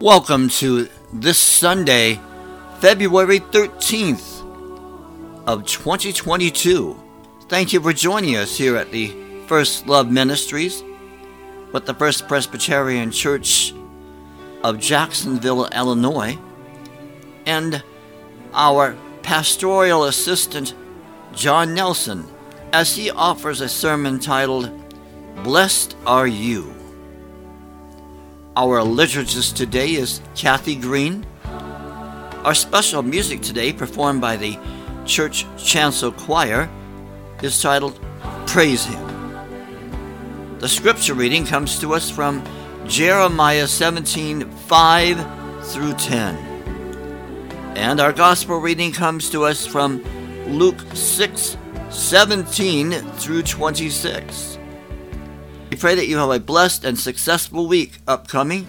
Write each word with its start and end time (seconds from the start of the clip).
Welcome 0.00 0.48
to 0.58 0.88
this 1.12 1.38
Sunday, 1.38 2.18
February 2.80 3.38
13th 3.38 4.42
of 5.46 5.64
2022. 5.66 7.00
Thank 7.48 7.72
you 7.72 7.80
for 7.80 7.92
joining 7.92 8.34
us 8.34 8.58
here 8.58 8.76
at 8.76 8.90
the 8.90 9.23
First 9.46 9.86
Love 9.86 10.10
Ministries 10.10 10.82
with 11.72 11.84
the 11.84 11.94
First 11.94 12.28
Presbyterian 12.28 13.10
Church 13.10 13.74
of 14.62 14.78
Jacksonville, 14.78 15.66
Illinois, 15.66 16.38
and 17.44 17.82
our 18.54 18.96
pastoral 19.22 20.04
assistant, 20.04 20.74
John 21.34 21.74
Nelson, 21.74 22.24
as 22.72 22.96
he 22.96 23.10
offers 23.10 23.60
a 23.60 23.68
sermon 23.68 24.18
titled, 24.18 24.70
Blessed 25.42 25.94
Are 26.06 26.26
You. 26.26 26.74
Our 28.56 28.80
liturgist 28.80 29.56
today 29.56 29.94
is 29.94 30.22
Kathy 30.34 30.76
Green. 30.76 31.26
Our 32.44 32.54
special 32.54 33.02
music 33.02 33.42
today, 33.42 33.72
performed 33.72 34.20
by 34.20 34.36
the 34.36 34.58
Church 35.04 35.44
Chancel 35.58 36.12
Choir, 36.12 36.70
is 37.42 37.60
titled 37.60 37.98
Praise 38.46 38.84
Him. 38.86 39.13
The 40.64 40.70
scripture 40.70 41.12
reading 41.12 41.44
comes 41.44 41.78
to 41.80 41.92
us 41.92 42.08
from 42.08 42.42
Jeremiah 42.86 43.66
17 43.66 44.50
5 44.50 45.66
through 45.66 45.92
10. 45.92 46.36
And 47.76 48.00
our 48.00 48.14
gospel 48.14 48.58
reading 48.58 48.90
comes 48.90 49.28
to 49.28 49.44
us 49.44 49.66
from 49.66 50.02
Luke 50.48 50.80
6 50.94 51.58
17 51.90 52.92
through 52.92 53.42
26. 53.42 54.58
We 55.70 55.76
pray 55.76 55.96
that 55.96 56.08
you 56.08 56.16
have 56.16 56.30
a 56.30 56.40
blessed 56.40 56.84
and 56.84 56.98
successful 56.98 57.66
week 57.66 57.98
upcoming, 58.08 58.66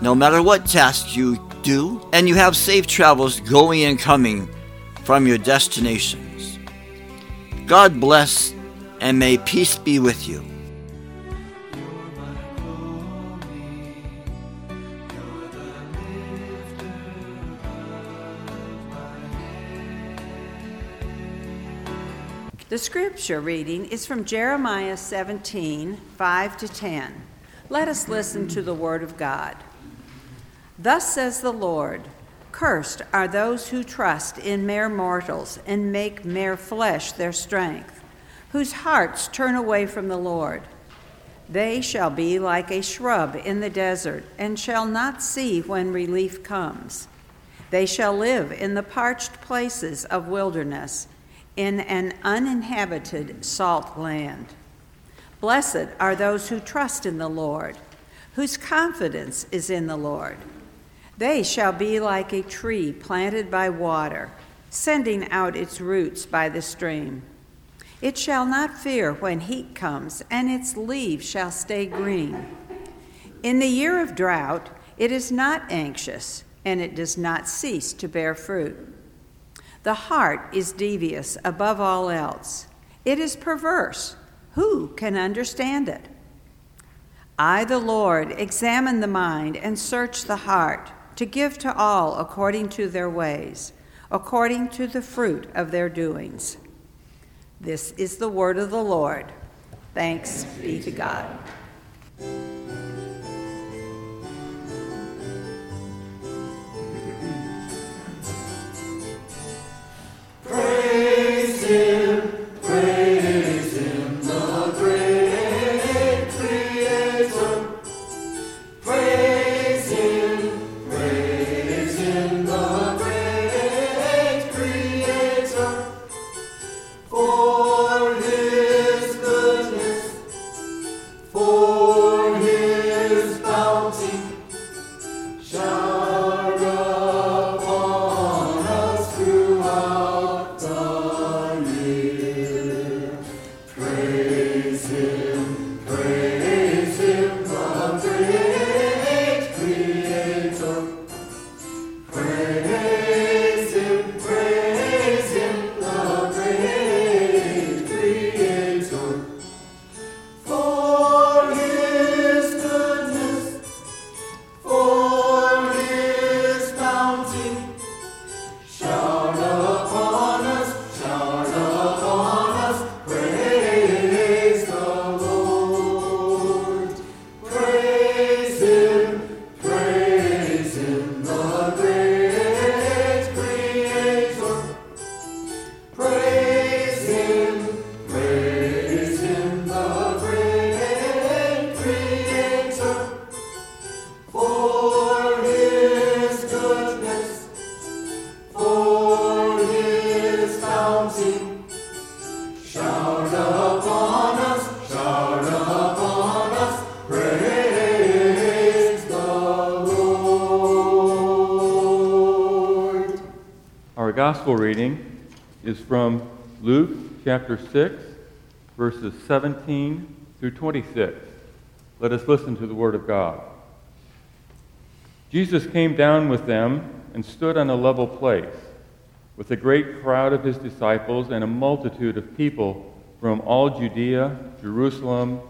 no 0.00 0.14
matter 0.14 0.42
what 0.42 0.64
tasks 0.64 1.14
you 1.14 1.36
do, 1.62 2.00
and 2.14 2.26
you 2.26 2.34
have 2.36 2.56
safe 2.56 2.86
travels 2.86 3.40
going 3.40 3.84
and 3.84 3.98
coming 3.98 4.48
from 5.04 5.26
your 5.26 5.36
destinations. 5.36 6.58
God 7.66 8.00
bless 8.00 8.54
and 9.02 9.18
may 9.18 9.36
peace 9.36 9.76
be 9.76 9.98
with 9.98 10.26
you. 10.26 10.42
The 22.68 22.76
scripture 22.76 23.40
reading 23.40 23.86
is 23.86 24.04
from 24.04 24.26
Jeremiah 24.26 24.98
17, 24.98 25.96
5 25.96 26.56
to 26.58 26.68
10. 26.68 27.22
Let 27.70 27.88
us 27.88 28.08
listen 28.08 28.46
to 28.48 28.60
the 28.60 28.74
word 28.74 29.02
of 29.02 29.16
God. 29.16 29.56
Thus 30.78 31.14
says 31.14 31.40
the 31.40 31.50
Lord 31.50 32.02
Cursed 32.52 33.00
are 33.10 33.26
those 33.26 33.68
who 33.68 33.82
trust 33.82 34.36
in 34.36 34.66
mere 34.66 34.90
mortals 34.90 35.58
and 35.66 35.90
make 35.90 36.26
mere 36.26 36.58
flesh 36.58 37.12
their 37.12 37.32
strength, 37.32 38.04
whose 38.50 38.72
hearts 38.72 39.28
turn 39.28 39.54
away 39.54 39.86
from 39.86 40.08
the 40.08 40.18
Lord. 40.18 40.60
They 41.48 41.80
shall 41.80 42.10
be 42.10 42.38
like 42.38 42.70
a 42.70 42.82
shrub 42.82 43.34
in 43.46 43.60
the 43.60 43.70
desert 43.70 44.24
and 44.36 44.60
shall 44.60 44.84
not 44.84 45.22
see 45.22 45.62
when 45.62 45.90
relief 45.90 46.42
comes. 46.42 47.08
They 47.70 47.86
shall 47.86 48.14
live 48.14 48.52
in 48.52 48.74
the 48.74 48.82
parched 48.82 49.40
places 49.40 50.04
of 50.04 50.28
wilderness 50.28 51.08
in 51.58 51.80
an 51.80 52.14
uninhabited 52.22 53.44
salt 53.44 53.98
land. 53.98 54.46
Blessed 55.40 55.88
are 55.98 56.14
those 56.14 56.48
who 56.48 56.60
trust 56.60 57.04
in 57.04 57.18
the 57.18 57.28
Lord, 57.28 57.76
whose 58.34 58.56
confidence 58.56 59.44
is 59.50 59.68
in 59.68 59.88
the 59.88 59.96
Lord. 59.96 60.38
They 61.18 61.42
shall 61.42 61.72
be 61.72 61.98
like 61.98 62.32
a 62.32 62.42
tree 62.42 62.92
planted 62.92 63.50
by 63.50 63.70
water, 63.70 64.30
sending 64.70 65.28
out 65.32 65.56
its 65.56 65.80
roots 65.80 66.24
by 66.26 66.48
the 66.48 66.62
stream. 66.62 67.22
It 68.00 68.16
shall 68.16 68.46
not 68.46 68.78
fear 68.78 69.12
when 69.12 69.40
heat 69.40 69.74
comes, 69.74 70.22
and 70.30 70.48
its 70.48 70.76
leaves 70.76 71.28
shall 71.28 71.50
stay 71.50 71.86
green. 71.86 72.56
In 73.42 73.58
the 73.58 73.66
year 73.66 74.00
of 74.00 74.14
drought, 74.14 74.70
it 74.96 75.10
is 75.10 75.32
not 75.32 75.62
anxious, 75.70 76.44
and 76.64 76.80
it 76.80 76.94
does 76.94 77.18
not 77.18 77.48
cease 77.48 77.92
to 77.94 78.06
bear 78.06 78.36
fruit. 78.36 78.94
The 79.88 79.94
heart 79.94 80.50
is 80.52 80.72
devious 80.72 81.38
above 81.46 81.80
all 81.80 82.10
else. 82.10 82.66
It 83.06 83.18
is 83.18 83.36
perverse. 83.36 84.16
Who 84.52 84.88
can 84.88 85.16
understand 85.16 85.88
it? 85.88 86.02
I, 87.38 87.64
the 87.64 87.78
Lord, 87.78 88.32
examine 88.32 89.00
the 89.00 89.06
mind 89.06 89.56
and 89.56 89.78
search 89.78 90.24
the 90.24 90.44
heart 90.44 90.92
to 91.16 91.24
give 91.24 91.56
to 91.60 91.74
all 91.74 92.18
according 92.18 92.68
to 92.76 92.90
their 92.90 93.08
ways, 93.08 93.72
according 94.10 94.68
to 94.76 94.86
the 94.86 95.00
fruit 95.00 95.48
of 95.54 95.70
their 95.70 95.88
doings. 95.88 96.58
This 97.58 97.92
is 97.92 98.18
the 98.18 98.28
word 98.28 98.58
of 98.58 98.70
the 98.70 98.84
Lord. 98.84 99.32
Thanks 99.94 100.44
be 100.60 100.82
to 100.82 100.90
God. 100.90 101.24
Gospel 214.18 214.56
reading 214.56 215.28
is 215.62 215.78
from 215.78 216.20
Luke 216.60 216.90
chapter 217.24 217.56
6, 217.56 218.02
verses 218.76 219.14
17 219.28 220.16
through 220.40 220.50
26. 220.50 221.16
Let 222.00 222.12
us 222.12 222.26
listen 222.26 222.56
to 222.56 222.66
the 222.66 222.74
Word 222.74 222.96
of 222.96 223.06
God. 223.06 223.40
Jesus 225.30 225.68
came 225.68 225.94
down 225.94 226.28
with 226.28 226.46
them 226.46 227.04
and 227.14 227.24
stood 227.24 227.56
on 227.56 227.70
a 227.70 227.76
level 227.76 228.08
place 228.08 228.54
with 229.36 229.52
a 229.52 229.56
great 229.56 230.02
crowd 230.02 230.32
of 230.32 230.42
his 230.42 230.58
disciples 230.58 231.30
and 231.30 231.44
a 231.44 231.46
multitude 231.46 232.18
of 232.18 232.36
people 232.36 232.97
from 233.20 233.40
all 233.40 233.78
Judea, 233.78 234.36
Jerusalem, 234.60 235.40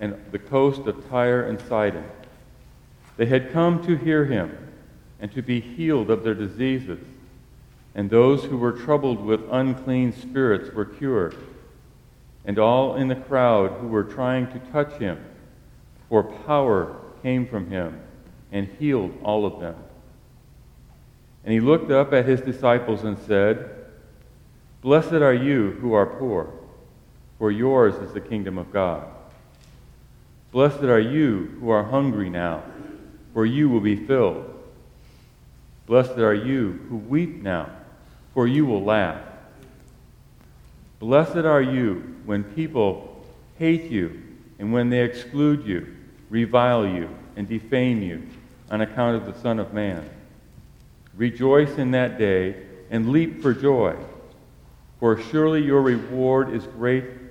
and 0.00 0.16
the 0.32 0.38
coast 0.38 0.82
of 0.82 1.08
Tyre 1.08 1.44
and 1.44 1.60
Sidon. 1.68 2.04
They 3.16 3.26
had 3.26 3.52
come 3.52 3.84
to 3.86 3.96
hear 3.96 4.24
him 4.24 4.56
and 5.20 5.30
to 5.32 5.42
be 5.42 5.60
healed 5.60 6.10
of 6.10 6.24
their 6.24 6.34
diseases, 6.34 6.98
and 7.94 8.10
those 8.10 8.44
who 8.44 8.56
were 8.56 8.72
troubled 8.72 9.24
with 9.24 9.40
unclean 9.50 10.12
spirits 10.12 10.74
were 10.74 10.84
cured, 10.84 11.36
and 12.44 12.58
all 12.58 12.96
in 12.96 13.08
the 13.08 13.14
crowd 13.14 13.70
who 13.80 13.86
were 13.86 14.02
trying 14.02 14.48
to 14.48 14.58
touch 14.72 14.92
him, 14.94 15.24
for 16.08 16.24
power 16.24 16.96
came 17.22 17.46
from 17.46 17.70
him 17.70 18.00
and 18.50 18.68
healed 18.78 19.16
all 19.22 19.46
of 19.46 19.60
them. 19.60 19.76
And 21.44 21.52
he 21.52 21.60
looked 21.60 21.90
up 21.90 22.12
at 22.12 22.26
his 22.26 22.40
disciples 22.40 23.04
and 23.04 23.18
said, 23.18 23.70
Blessed 24.80 25.12
are 25.12 25.34
you 25.34 25.72
who 25.80 25.92
are 25.92 26.06
poor, 26.06 26.52
for 27.42 27.50
yours 27.50 27.96
is 27.96 28.12
the 28.12 28.20
kingdom 28.20 28.56
of 28.56 28.72
God. 28.72 29.04
Blessed 30.52 30.84
are 30.84 31.00
you 31.00 31.56
who 31.58 31.70
are 31.70 31.82
hungry 31.82 32.30
now, 32.30 32.62
for 33.34 33.44
you 33.44 33.68
will 33.68 33.80
be 33.80 33.96
filled. 33.96 34.48
Blessed 35.86 36.18
are 36.18 36.36
you 36.36 36.86
who 36.88 36.98
weep 36.98 37.42
now, 37.42 37.68
for 38.32 38.46
you 38.46 38.64
will 38.64 38.84
laugh. 38.84 39.20
Blessed 41.00 41.38
are 41.38 41.60
you 41.60 42.14
when 42.26 42.44
people 42.44 43.26
hate 43.58 43.90
you 43.90 44.22
and 44.60 44.72
when 44.72 44.88
they 44.88 45.00
exclude 45.02 45.66
you, 45.66 45.96
revile 46.30 46.86
you, 46.86 47.10
and 47.34 47.48
defame 47.48 48.02
you 48.02 48.22
on 48.70 48.82
account 48.82 49.16
of 49.16 49.26
the 49.26 49.40
Son 49.40 49.58
of 49.58 49.74
Man. 49.74 50.08
Rejoice 51.16 51.76
in 51.76 51.90
that 51.90 52.18
day 52.20 52.54
and 52.88 53.10
leap 53.10 53.42
for 53.42 53.52
joy, 53.52 53.96
for 55.00 55.20
surely 55.20 55.60
your 55.60 55.82
reward 55.82 56.54
is 56.54 56.64
great 56.66 57.21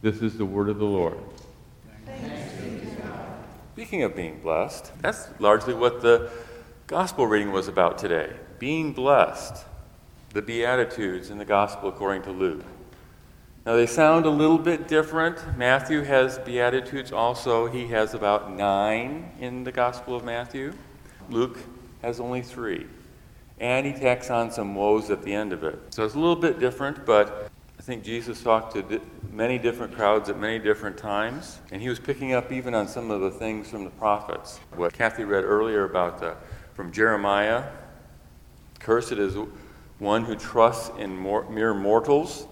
This 0.00 0.22
is 0.22 0.38
the 0.38 0.44
word 0.44 0.68
of 0.68 0.78
the 0.78 0.84
Lord. 0.84 1.18
Speaking 3.72 4.04
of 4.04 4.14
being 4.14 4.38
blessed, 4.40 4.92
that's 5.02 5.28
largely 5.40 5.74
what 5.74 6.02
the 6.02 6.30
gospel 6.86 7.26
reading 7.26 7.50
was 7.50 7.66
about 7.66 7.98
today. 7.98 8.32
Being 8.60 8.92
blessed, 8.92 9.64
the 10.32 10.42
Beatitudes 10.42 11.30
in 11.30 11.38
the 11.38 11.44
gospel 11.44 11.88
according 11.88 12.22
to 12.22 12.30
Luke. 12.30 12.64
Now, 13.66 13.74
they 13.74 13.86
sound 13.86 14.24
a 14.24 14.30
little 14.30 14.56
bit 14.56 14.86
different. 14.86 15.58
Matthew 15.58 16.02
has 16.02 16.38
Beatitudes 16.38 17.10
also. 17.10 17.66
He 17.66 17.88
has 17.88 18.14
about 18.14 18.52
nine 18.52 19.32
in 19.40 19.64
the 19.64 19.72
Gospel 19.72 20.14
of 20.14 20.24
Matthew. 20.24 20.74
Luke 21.28 21.58
has 22.02 22.20
only 22.20 22.40
three. 22.40 22.86
And 23.60 23.84
he 23.84 23.92
tacks 23.92 24.30
on 24.30 24.52
some 24.52 24.76
woes 24.76 25.10
at 25.10 25.22
the 25.24 25.34
end 25.34 25.52
of 25.52 25.64
it. 25.64 25.92
So 25.92 26.04
it's 26.04 26.14
a 26.14 26.18
little 26.18 26.36
bit 26.36 26.60
different, 26.60 27.04
but 27.04 27.47
think 27.88 28.04
Jesus 28.04 28.42
talked 28.42 28.74
to 28.74 29.00
many 29.32 29.56
different 29.56 29.94
crowds 29.94 30.28
at 30.28 30.38
many 30.38 30.58
different 30.58 30.98
times. 30.98 31.58
And 31.72 31.80
he 31.80 31.88
was 31.88 31.98
picking 31.98 32.34
up 32.34 32.52
even 32.52 32.74
on 32.74 32.86
some 32.86 33.10
of 33.10 33.22
the 33.22 33.30
things 33.30 33.70
from 33.70 33.84
the 33.84 33.90
prophets. 33.90 34.60
What 34.76 34.92
Kathy 34.92 35.24
read 35.24 35.42
earlier 35.42 35.84
about 35.84 36.20
the, 36.20 36.36
from 36.74 36.92
Jeremiah 36.92 37.64
Cursed 38.78 39.12
is 39.12 39.38
one 39.98 40.26
who 40.26 40.36
trusts 40.36 40.90
in 40.98 41.16
mor- 41.16 41.48
mere 41.48 41.72
mortals, 41.72 42.46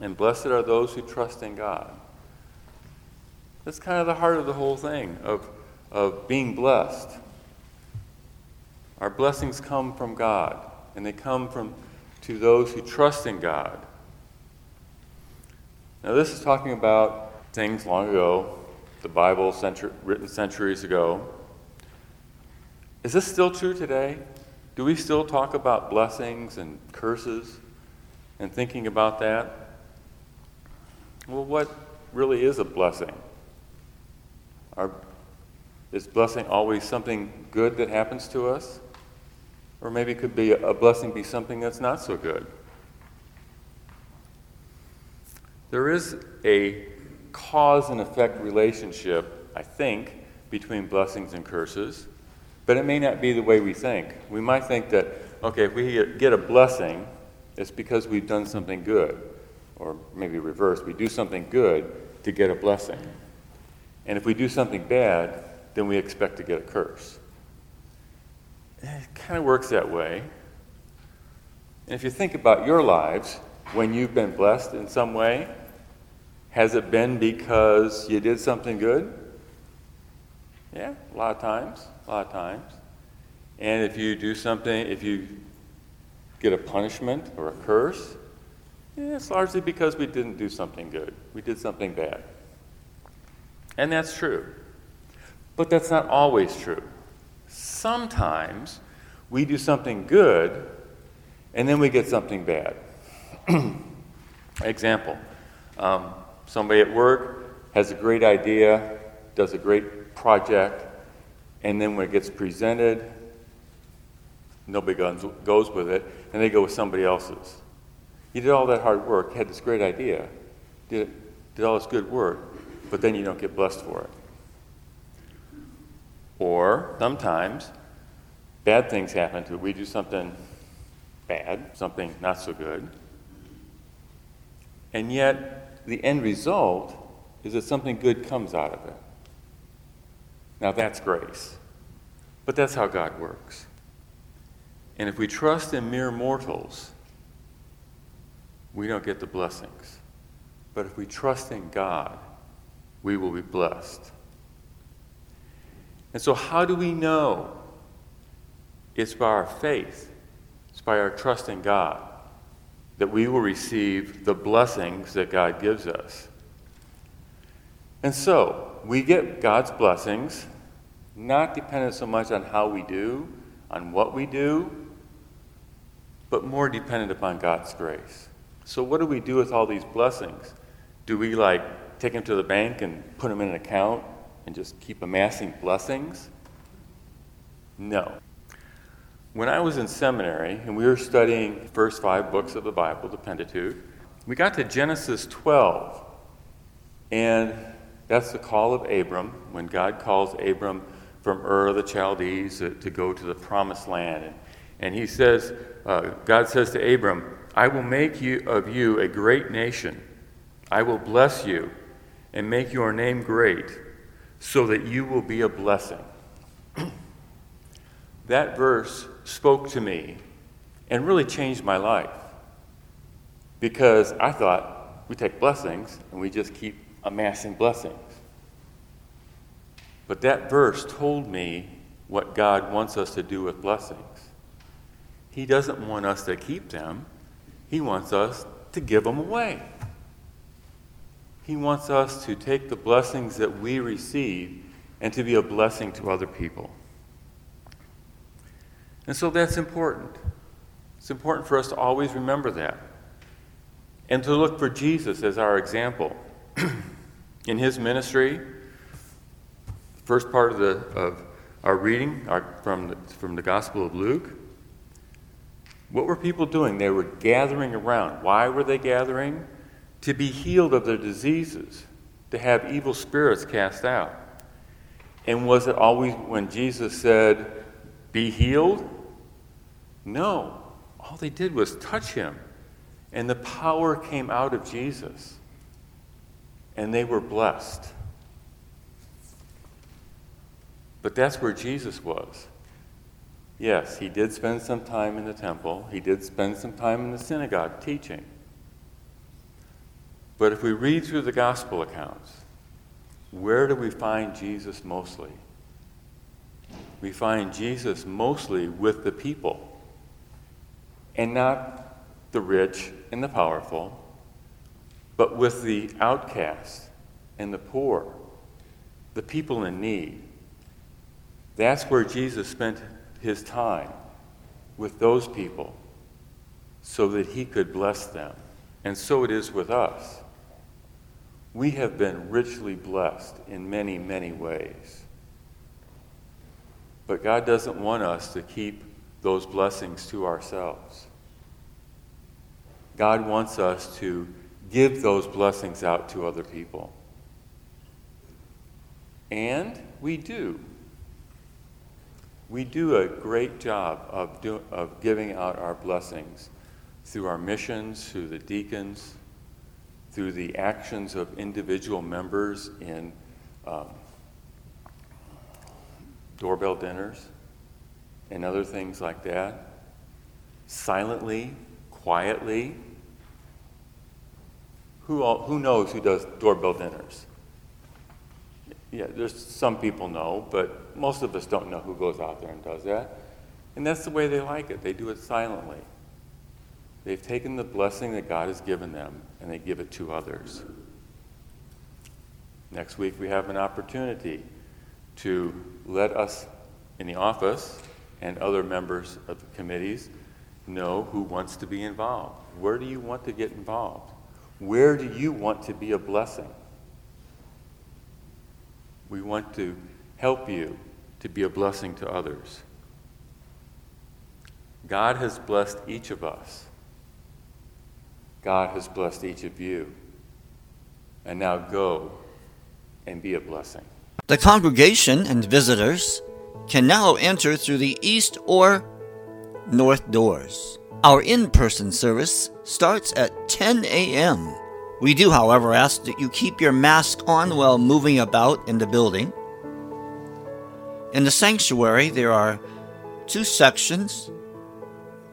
and 0.00 0.14
blessed 0.14 0.46
are 0.46 0.62
those 0.62 0.92
who 0.92 1.00
trust 1.00 1.42
in 1.42 1.54
God. 1.54 1.90
That's 3.64 3.78
kind 3.78 4.02
of 4.02 4.06
the 4.06 4.16
heart 4.16 4.36
of 4.36 4.44
the 4.44 4.52
whole 4.52 4.76
thing 4.76 5.16
of, 5.24 5.48
of 5.90 6.28
being 6.28 6.54
blessed. 6.54 7.08
Our 9.00 9.08
blessings 9.08 9.62
come 9.62 9.96
from 9.96 10.14
God, 10.14 10.60
and 10.94 11.06
they 11.06 11.12
come 11.12 11.48
from 11.48 11.72
to 12.20 12.38
those 12.38 12.74
who 12.74 12.82
trust 12.82 13.26
in 13.26 13.40
God. 13.40 13.78
Now, 16.06 16.12
this 16.12 16.32
is 16.32 16.40
talking 16.40 16.70
about 16.70 17.32
things 17.52 17.84
long 17.84 18.08
ago, 18.08 18.60
the 19.02 19.08
Bible 19.08 19.50
century, 19.50 19.90
written 20.04 20.28
centuries 20.28 20.84
ago. 20.84 21.26
Is 23.02 23.12
this 23.12 23.26
still 23.26 23.50
true 23.50 23.74
today? 23.74 24.18
Do 24.76 24.84
we 24.84 24.94
still 24.94 25.24
talk 25.24 25.54
about 25.54 25.90
blessings 25.90 26.58
and 26.58 26.78
curses 26.92 27.58
and 28.38 28.52
thinking 28.52 28.86
about 28.86 29.18
that? 29.18 29.70
Well, 31.26 31.44
what 31.44 31.74
really 32.12 32.44
is 32.44 32.60
a 32.60 32.64
blessing? 32.64 33.12
Are, 34.76 34.92
is 35.90 36.06
blessing 36.06 36.46
always 36.46 36.84
something 36.84 37.32
good 37.50 37.76
that 37.78 37.88
happens 37.90 38.28
to 38.28 38.48
us? 38.48 38.78
Or 39.80 39.90
maybe 39.90 40.14
could 40.14 40.36
be 40.36 40.52
a 40.52 40.72
blessing 40.72 41.10
be 41.10 41.24
something 41.24 41.58
that's 41.58 41.80
not 41.80 42.00
so 42.00 42.16
good. 42.16 42.46
There 45.70 45.90
is 45.90 46.16
a 46.44 46.86
cause 47.32 47.90
and 47.90 48.00
effect 48.00 48.40
relationship, 48.40 49.50
I 49.54 49.62
think, 49.62 50.14
between 50.50 50.86
blessings 50.86 51.32
and 51.32 51.44
curses, 51.44 52.06
but 52.66 52.76
it 52.76 52.84
may 52.84 52.98
not 52.98 53.20
be 53.20 53.32
the 53.32 53.42
way 53.42 53.60
we 53.60 53.74
think. 53.74 54.14
We 54.30 54.40
might 54.40 54.64
think 54.64 54.90
that, 54.90 55.08
okay, 55.42 55.64
if 55.64 55.74
we 55.74 56.16
get 56.18 56.32
a 56.32 56.38
blessing, 56.38 57.06
it's 57.56 57.70
because 57.70 58.06
we've 58.06 58.26
done 58.26 58.46
something 58.46 58.84
good. 58.84 59.20
Or 59.76 59.96
maybe 60.14 60.38
reverse, 60.38 60.82
we 60.82 60.92
do 60.92 61.08
something 61.08 61.46
good 61.50 61.92
to 62.22 62.32
get 62.32 62.50
a 62.50 62.54
blessing. 62.54 62.98
And 64.06 64.16
if 64.16 64.24
we 64.24 64.34
do 64.34 64.48
something 64.48 64.86
bad, 64.86 65.44
then 65.74 65.88
we 65.88 65.96
expect 65.96 66.36
to 66.38 66.42
get 66.42 66.58
a 66.58 66.62
curse. 66.62 67.18
It 68.82 69.14
kind 69.14 69.38
of 69.38 69.44
works 69.44 69.68
that 69.70 69.90
way. 69.90 70.22
And 71.86 71.94
if 71.94 72.02
you 72.02 72.10
think 72.10 72.34
about 72.34 72.66
your 72.66 72.82
lives, 72.82 73.38
when 73.72 73.92
you've 73.92 74.14
been 74.14 74.34
blessed 74.34 74.74
in 74.74 74.88
some 74.88 75.14
way, 75.14 75.48
has 76.50 76.74
it 76.74 76.90
been 76.90 77.18
because 77.18 78.08
you 78.08 78.20
did 78.20 78.40
something 78.40 78.78
good? 78.78 79.12
Yeah, 80.74 80.94
a 81.14 81.16
lot 81.16 81.36
of 81.36 81.40
times, 81.40 81.86
a 82.06 82.10
lot 82.10 82.26
of 82.26 82.32
times. 82.32 82.72
And 83.58 83.84
if 83.84 83.96
you 83.96 84.14
do 84.14 84.34
something, 84.34 84.86
if 84.86 85.02
you 85.02 85.28
get 86.40 86.52
a 86.52 86.58
punishment 86.58 87.32
or 87.36 87.48
a 87.48 87.52
curse, 87.52 88.16
yeah, 88.96 89.16
it's 89.16 89.30
largely 89.30 89.60
because 89.60 89.96
we 89.96 90.06
didn't 90.06 90.38
do 90.38 90.48
something 90.48 90.90
good. 90.90 91.14
We 91.34 91.42
did 91.42 91.58
something 91.58 91.92
bad. 91.92 92.22
And 93.76 93.92
that's 93.92 94.16
true. 94.16 94.46
But 95.56 95.70
that's 95.70 95.90
not 95.90 96.08
always 96.08 96.56
true. 96.56 96.82
Sometimes 97.48 98.80
we 99.28 99.44
do 99.44 99.58
something 99.58 100.06
good 100.06 100.68
and 101.54 101.68
then 101.68 101.78
we 101.78 101.88
get 101.88 102.06
something 102.06 102.44
bad. 102.44 102.76
Example 104.64 105.16
um, 105.78 106.14
somebody 106.46 106.80
at 106.80 106.92
work 106.92 107.72
has 107.74 107.90
a 107.90 107.94
great 107.94 108.24
idea, 108.24 108.98
does 109.34 109.52
a 109.52 109.58
great 109.58 110.14
project, 110.14 110.86
and 111.62 111.80
then 111.80 111.96
when 111.96 112.06
it 112.06 112.12
gets 112.12 112.30
presented, 112.30 113.12
nobody 114.66 114.96
goes, 114.96 115.24
goes 115.44 115.70
with 115.70 115.90
it, 115.90 116.04
and 116.32 116.40
they 116.40 116.48
go 116.48 116.62
with 116.62 116.72
somebody 116.72 117.04
else's. 117.04 117.56
You 118.32 118.40
did 118.40 118.50
all 118.50 118.66
that 118.66 118.82
hard 118.82 119.06
work, 119.06 119.34
had 119.34 119.48
this 119.48 119.60
great 119.60 119.82
idea, 119.82 120.28
did, 120.88 121.12
did 121.54 121.64
all 121.64 121.78
this 121.78 121.86
good 121.86 122.10
work, 122.10 122.38
but 122.90 123.00
then 123.00 123.14
you 123.14 123.24
don't 123.24 123.38
get 123.38 123.54
blessed 123.54 123.82
for 123.82 124.02
it. 124.02 124.10
Or 126.38 126.96
sometimes 126.98 127.70
bad 128.64 128.90
things 128.90 129.12
happen 129.12 129.44
to 129.44 129.54
it. 129.54 129.60
We 129.60 129.72
do 129.72 129.84
something 129.84 130.34
bad, 131.28 131.70
something 131.74 132.14
not 132.20 132.38
so 132.38 132.52
good. 132.52 132.88
And 134.92 135.12
yet, 135.12 135.86
the 135.86 136.02
end 136.04 136.22
result 136.22 136.96
is 137.44 137.52
that 137.52 137.62
something 137.62 137.98
good 137.98 138.26
comes 138.26 138.54
out 138.54 138.72
of 138.72 138.88
it. 138.88 138.96
Now, 140.60 140.72
that's 140.72 141.00
grace. 141.00 141.58
But 142.44 142.56
that's 142.56 142.74
how 142.74 142.86
God 142.86 143.18
works. 143.20 143.66
And 144.98 145.08
if 145.08 145.18
we 145.18 145.26
trust 145.26 145.74
in 145.74 145.90
mere 145.90 146.10
mortals, 146.10 146.92
we 148.74 148.86
don't 148.86 149.04
get 149.04 149.20
the 149.20 149.26
blessings. 149.26 149.98
But 150.74 150.86
if 150.86 150.96
we 150.96 151.06
trust 151.06 151.52
in 151.52 151.68
God, 151.70 152.18
we 153.02 153.16
will 153.16 153.32
be 153.32 153.42
blessed. 153.42 154.12
And 156.12 156.22
so, 156.22 156.34
how 156.34 156.64
do 156.64 156.74
we 156.74 156.92
know? 156.92 157.52
It's 158.94 159.12
by 159.12 159.26
our 159.26 159.46
faith, 159.46 160.10
it's 160.70 160.80
by 160.80 160.98
our 160.98 161.10
trust 161.10 161.50
in 161.50 161.60
God 161.60 162.15
that 162.98 163.08
we 163.08 163.28
will 163.28 163.40
receive 163.40 164.24
the 164.24 164.34
blessings 164.34 165.12
that 165.12 165.30
God 165.30 165.60
gives 165.60 165.86
us. 165.86 166.28
And 168.02 168.14
so, 168.14 168.78
we 168.84 169.02
get 169.02 169.40
God's 169.40 169.70
blessings, 169.70 170.46
not 171.14 171.54
dependent 171.54 171.94
so 171.94 172.06
much 172.06 172.30
on 172.30 172.42
how 172.42 172.68
we 172.68 172.82
do, 172.82 173.28
on 173.70 173.92
what 173.92 174.14
we 174.14 174.26
do, 174.26 174.70
but 176.30 176.44
more 176.44 176.68
dependent 176.68 177.10
upon 177.10 177.38
God's 177.38 177.74
grace. 177.74 178.28
So, 178.64 178.82
what 178.82 179.00
do 179.00 179.06
we 179.06 179.20
do 179.20 179.36
with 179.36 179.52
all 179.52 179.66
these 179.66 179.84
blessings? 179.84 180.54
Do 181.04 181.18
we 181.18 181.34
like 181.34 181.98
take 181.98 182.12
them 182.12 182.22
to 182.24 182.34
the 182.34 182.42
bank 182.42 182.82
and 182.82 183.02
put 183.18 183.28
them 183.28 183.40
in 183.40 183.48
an 183.48 183.54
account 183.54 184.04
and 184.46 184.54
just 184.54 184.78
keep 184.80 185.02
amassing 185.02 185.54
blessings? 185.60 186.30
No. 187.78 188.18
When 189.36 189.50
I 189.50 189.60
was 189.60 189.76
in 189.76 189.86
seminary 189.86 190.52
and 190.64 190.74
we 190.74 190.86
were 190.86 190.96
studying 190.96 191.60
the 191.60 191.68
first 191.68 192.00
five 192.00 192.32
books 192.32 192.54
of 192.54 192.64
the 192.64 192.72
Bible, 192.72 193.10
the 193.10 193.18
Pentateuch, 193.18 193.76
we 194.26 194.34
got 194.34 194.54
to 194.54 194.64
Genesis 194.64 195.26
12. 195.26 196.02
And 197.10 197.54
that's 198.08 198.32
the 198.32 198.38
call 198.38 198.72
of 198.72 198.90
Abram, 198.90 199.32
when 199.52 199.66
God 199.66 199.98
calls 199.98 200.34
Abram 200.40 200.80
from 201.20 201.44
Ur 201.44 201.66
of 201.66 201.76
the 201.76 201.86
Chaldees 201.86 202.60
to, 202.60 202.70
to 202.76 202.88
go 202.88 203.12
to 203.12 203.24
the 203.24 203.34
promised 203.34 203.88
land. 203.88 204.24
And, 204.24 204.34
and 204.80 204.94
he 204.94 205.06
says, 205.06 205.52
uh, 205.84 206.12
God 206.24 206.48
says 206.48 206.70
to 206.70 206.94
Abram, 206.94 207.36
I 207.54 207.68
will 207.68 207.82
make 207.82 208.22
you, 208.22 208.42
of 208.46 208.74
you 208.74 209.00
a 209.00 209.06
great 209.06 209.50
nation. 209.50 210.02
I 210.70 210.80
will 210.80 210.96
bless 210.96 211.44
you 211.44 211.70
and 212.32 212.48
make 212.48 212.72
your 212.72 212.90
name 212.90 213.22
great 213.22 213.70
so 214.40 214.66
that 214.68 214.86
you 214.86 215.04
will 215.04 215.20
be 215.20 215.42
a 215.42 215.48
blessing. 215.50 216.02
that 218.28 218.56
verse 218.56 219.08
spoke 219.26 219.68
to 219.70 219.80
me 219.80 220.16
and 220.88 221.06
really 221.06 221.24
changed 221.24 221.64
my 221.64 221.76
life 221.76 222.10
because 223.58 224.12
I 224.12 224.32
thought 224.32 225.04
we 225.08 225.16
take 225.16 225.40
blessings 225.40 225.98
and 226.12 226.20
we 226.20 226.30
just 226.30 226.54
keep 226.54 226.76
amassing 227.02 227.54
blessings. 227.54 227.94
But 230.06 230.20
that 230.20 230.48
verse 230.48 230.84
told 230.88 231.26
me 231.26 231.68
what 232.06 232.34
God 232.34 232.72
wants 232.72 232.96
us 232.96 233.14
to 233.14 233.22
do 233.22 233.42
with 233.42 233.60
blessings. 233.60 234.00
He 235.30 235.44
doesn't 235.44 235.86
want 235.86 236.06
us 236.06 236.24
to 236.26 236.36
keep 236.36 236.68
them, 236.68 237.06
He 237.68 237.80
wants 237.80 238.12
us 238.12 238.46
to 238.72 238.80
give 238.80 239.04
them 239.04 239.18
away. 239.18 239.62
He 241.42 241.56
wants 241.56 241.90
us 241.90 242.24
to 242.26 242.34
take 242.34 242.68
the 242.68 242.76
blessings 242.76 243.36
that 243.36 243.60
we 243.60 243.78
receive 243.78 244.64
and 245.00 245.12
to 245.12 245.22
be 245.22 245.34
a 245.34 245.42
blessing 245.42 245.92
to 245.92 246.10
other 246.10 246.26
people. 246.26 246.70
And 249.06 249.16
so 249.16 249.30
that's 249.30 249.56
important. 249.56 250.16
It's 250.98 251.10
important 251.10 251.46
for 251.46 251.58
us 251.58 251.68
to 251.68 251.76
always 251.76 252.12
remember 252.12 252.50
that 252.52 252.78
and 254.08 254.22
to 254.24 254.34
look 254.34 254.58
for 254.58 254.68
Jesus 254.68 255.22
as 255.22 255.38
our 255.38 255.58
example. 255.58 256.14
In 257.46 257.58
his 257.58 257.78
ministry, 257.78 258.40
first 260.04 260.32
part 260.32 260.52
of, 260.52 260.58
the, 260.58 260.78
of 260.98 261.22
our 261.62 261.76
reading 261.76 262.26
our, 262.28 262.58
from, 262.62 262.88
the, 262.88 262.96
from 263.14 263.36
the 263.36 263.42
Gospel 263.42 263.86
of 263.86 263.94
Luke, 263.94 264.32
what 265.90 266.06
were 266.06 266.16
people 266.16 266.46
doing? 266.46 266.78
They 266.78 266.90
were 266.90 267.04
gathering 267.04 267.74
around. 267.74 268.22
Why 268.24 268.48
were 268.48 268.64
they 268.64 268.78
gathering? 268.78 269.46
To 270.02 270.14
be 270.14 270.26
healed 270.26 270.74
of 270.74 270.84
their 270.84 270.96
diseases, 270.96 271.84
to 272.30 272.38
have 272.38 272.72
evil 272.72 272.94
spirits 272.94 273.44
cast 273.44 273.84
out. 273.84 274.42
And 275.26 275.46
was 275.46 275.66
it 275.66 275.76
always 275.76 276.14
when 276.14 276.50
Jesus 276.50 277.00
said, 277.00 277.64
Be 278.12 278.30
healed? 278.30 278.88
No. 280.06 280.62
All 281.00 281.16
they 281.16 281.28
did 281.28 281.54
was 281.54 281.76
touch 281.76 282.12
him, 282.14 282.38
and 283.12 283.28
the 283.28 283.34
power 283.34 283.96
came 283.96 284.30
out 284.30 284.54
of 284.54 284.64
Jesus, 284.64 285.34
and 286.76 286.94
they 286.94 287.04
were 287.04 287.20
blessed. 287.20 287.92
But 291.02 291.14
that's 291.14 291.42
where 291.42 291.52
Jesus 291.52 292.02
was. 292.02 292.46
Yes, 293.58 293.98
he 293.98 294.08
did 294.08 294.32
spend 294.32 294.62
some 294.62 294.84
time 294.84 295.18
in 295.18 295.24
the 295.24 295.34
temple, 295.34 295.88
he 295.90 296.00
did 296.00 296.22
spend 296.22 296.56
some 296.56 296.72
time 296.72 297.00
in 297.00 297.10
the 297.10 297.18
synagogue 297.18 297.80
teaching. 297.80 298.24
But 300.38 300.52
if 300.52 300.62
we 300.62 300.72
read 300.72 301.04
through 301.04 301.22
the 301.22 301.32
gospel 301.32 301.82
accounts, 301.82 302.42
where 303.30 303.66
do 303.66 303.74
we 303.74 303.90
find 303.90 304.36
Jesus 304.36 304.84
mostly? 304.84 305.32
We 307.00 307.12
find 307.12 307.52
Jesus 307.52 308.04
mostly 308.04 308.68
with 308.68 309.04
the 309.04 309.12
people 309.12 309.75
and 311.16 311.34
not 311.34 312.04
the 312.32 312.40
rich 312.40 312.92
and 313.10 313.22
the 313.22 313.28
powerful, 313.28 313.98
but 315.16 315.36
with 315.36 315.62
the 315.62 315.90
outcast 316.00 316.90
and 317.38 317.52
the 317.52 317.58
poor, 317.58 318.14
the 319.14 319.22
people 319.22 319.64
in 319.64 319.80
need. 319.80 320.22
That's 321.56 321.84
where 321.84 322.04
Jesus 322.04 322.48
spent 322.48 322.82
his 323.20 323.42
time 323.42 323.92
with 324.76 324.98
those 324.98 325.26
people 325.26 325.74
so 326.82 327.08
that 327.08 327.26
he 327.26 327.44
could 327.44 327.72
bless 327.72 328.06
them. 328.06 328.34
And 328.84 328.96
so 328.96 329.24
it 329.24 329.30
is 329.30 329.50
with 329.50 329.70
us. 329.70 330.20
We 331.54 331.70
have 331.72 331.96
been 331.96 332.28
richly 332.28 332.74
blessed 332.74 333.34
in 333.48 333.68
many, 333.68 333.98
many 333.98 334.32
ways. 334.32 335.02
But 337.06 337.22
God 337.22 337.46
doesn't 337.46 337.80
want 337.80 338.02
us 338.02 338.32
to 338.34 338.42
keep 338.42 338.84
those 339.26 339.44
blessings 339.44 340.06
to 340.06 340.24
ourselves. 340.24 341.08
God 342.96 343.26
wants 343.26 343.58
us 343.58 343.98
to 343.98 344.32
give 344.70 345.02
those 345.02 345.26
blessings 345.26 345.82
out 345.82 346.08
to 346.10 346.24
other 346.24 346.44
people. 346.44 346.92
And 349.32 349.82
we 350.00 350.16
do. 350.16 350.60
We 352.48 352.62
do 352.62 352.98
a 352.98 353.08
great 353.08 353.58
job 353.58 354.06
of, 354.10 354.40
do, 354.40 354.62
of 354.70 355.00
giving 355.00 355.32
out 355.32 355.58
our 355.58 355.74
blessings 355.74 356.50
through 357.04 357.26
our 357.26 357.36
missions, 357.36 358.08
through 358.08 358.28
the 358.28 358.38
deacons, 358.38 359.14
through 360.12 360.30
the 360.30 360.54
actions 360.54 361.16
of 361.16 361.36
individual 361.36 362.00
members 362.00 362.70
in 362.80 363.12
um, 363.66 363.88
doorbell 366.38 366.76
dinners 366.76 367.26
and 368.30 368.44
other 368.44 368.64
things 368.64 369.00
like 369.00 369.22
that. 369.24 369.68
Silently, 370.66 371.54
quietly. 371.90 372.74
Who, 375.02 375.22
all, 375.22 375.42
who 375.42 375.58
knows 375.60 375.92
who 375.92 376.00
does 376.00 376.26
doorbell 376.40 376.74
dinners? 376.74 377.26
Yeah, 378.90 379.06
there's 379.08 379.34
some 379.34 379.78
people 379.78 380.08
know, 380.08 380.46
but 380.50 380.96
most 380.96 381.22
of 381.22 381.34
us 381.36 381.46
don't 381.46 381.70
know 381.70 381.80
who 381.80 381.94
goes 381.94 382.18
out 382.18 382.40
there 382.40 382.50
and 382.50 382.62
does 382.64 382.84
that. 382.84 383.18
And 383.76 383.86
that's 383.86 384.04
the 384.04 384.10
way 384.10 384.26
they 384.26 384.40
like 384.40 384.70
it. 384.70 384.82
They 384.82 384.92
do 384.92 385.10
it 385.10 385.18
silently. 385.18 385.78
They've 387.04 387.20
taken 387.20 387.56
the 387.56 387.64
blessing 387.64 388.12
that 388.12 388.28
God 388.28 388.48
has 388.48 388.60
given 388.60 388.90
them 388.92 389.22
and 389.40 389.50
they 389.50 389.58
give 389.58 389.78
it 389.80 389.90
to 389.92 390.12
others. 390.12 390.62
Next 392.70 392.98
week, 392.98 393.14
we 393.20 393.28
have 393.28 393.48
an 393.48 393.56
opportunity 393.56 394.42
to 395.16 395.54
let 395.86 396.16
us 396.16 396.46
in 396.98 397.06
the 397.06 397.14
office 397.14 397.78
and 398.20 398.38
other 398.38 398.62
members 398.62 399.18
of 399.28 399.40
the 399.40 399.46
committees 399.56 400.08
know 400.66 401.04
who 401.12 401.22
wants 401.22 401.56
to 401.56 401.66
be 401.66 401.82
involved. 401.82 402.36
Where 402.58 402.78
do 402.78 402.86
you 402.86 403.00
want 403.00 403.24
to 403.24 403.32
get 403.32 403.52
involved? 403.52 404.12
Where 404.58 404.96
do 404.96 405.12
you 405.12 405.32
want 405.32 405.62
to 405.64 405.74
be 405.74 405.92
a 405.92 405.98
blessing? 405.98 406.48
We 409.08 409.22
want 409.22 409.54
to 409.54 409.76
help 410.16 410.48
you 410.48 410.78
to 411.20 411.28
be 411.28 411.42
a 411.42 411.48
blessing 411.48 411.94
to 411.96 412.08
others. 412.08 412.62
God 414.86 415.16
has 415.16 415.38
blessed 415.38 415.78
each 415.86 416.10
of 416.10 416.24
us. 416.24 416.64
God 418.42 418.70
has 418.70 418.88
blessed 418.88 419.24
each 419.24 419.44
of 419.44 419.60
you. 419.60 419.92
And 421.24 421.38
now 421.38 421.58
go 421.58 422.12
and 423.06 423.20
be 423.20 423.34
a 423.34 423.40
blessing. 423.40 423.84
The 424.28 424.38
congregation 424.38 425.26
and 425.26 425.44
visitors 425.44 426.22
can 426.66 426.86
now 426.86 427.14
enter 427.16 427.56
through 427.56 427.78
the 427.78 427.98
east 428.02 428.38
or 428.46 428.84
north 429.70 430.10
doors. 430.10 430.78
Our 431.04 431.22
in 431.22 431.50
person 431.50 431.92
service 431.92 432.50
starts 432.64 433.12
at 433.16 433.48
10 433.48 433.84
a.m. 433.84 434.54
We 435.00 435.14
do, 435.14 435.30
however, 435.30 435.74
ask 435.74 436.04
that 436.04 436.18
you 436.18 436.28
keep 436.30 436.60
your 436.60 436.72
mask 436.72 437.20
on 437.26 437.56
while 437.56 437.78
moving 437.78 438.18
about 438.18 438.66
in 438.68 438.78
the 438.78 438.86
building. 438.86 439.32
In 441.12 441.24
the 441.24 441.30
sanctuary, 441.30 442.08
there 442.08 442.32
are 442.32 442.58
two 443.26 443.44
sections 443.44 444.30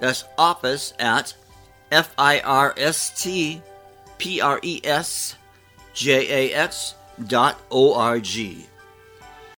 That's 0.00 0.24
office 0.38 0.94
at 0.98 1.36
F 1.90 2.14
I 2.16 2.40
R 2.40 2.72
S 2.78 3.22
T 3.22 3.60
P 4.22 4.40
R 4.40 4.60
E 4.62 4.80
S 4.84 5.34
J 5.94 6.52
A 6.52 6.54
X 6.54 6.94
dot 7.26 7.58
O 7.72 7.94
R 7.94 8.20
G. 8.20 8.68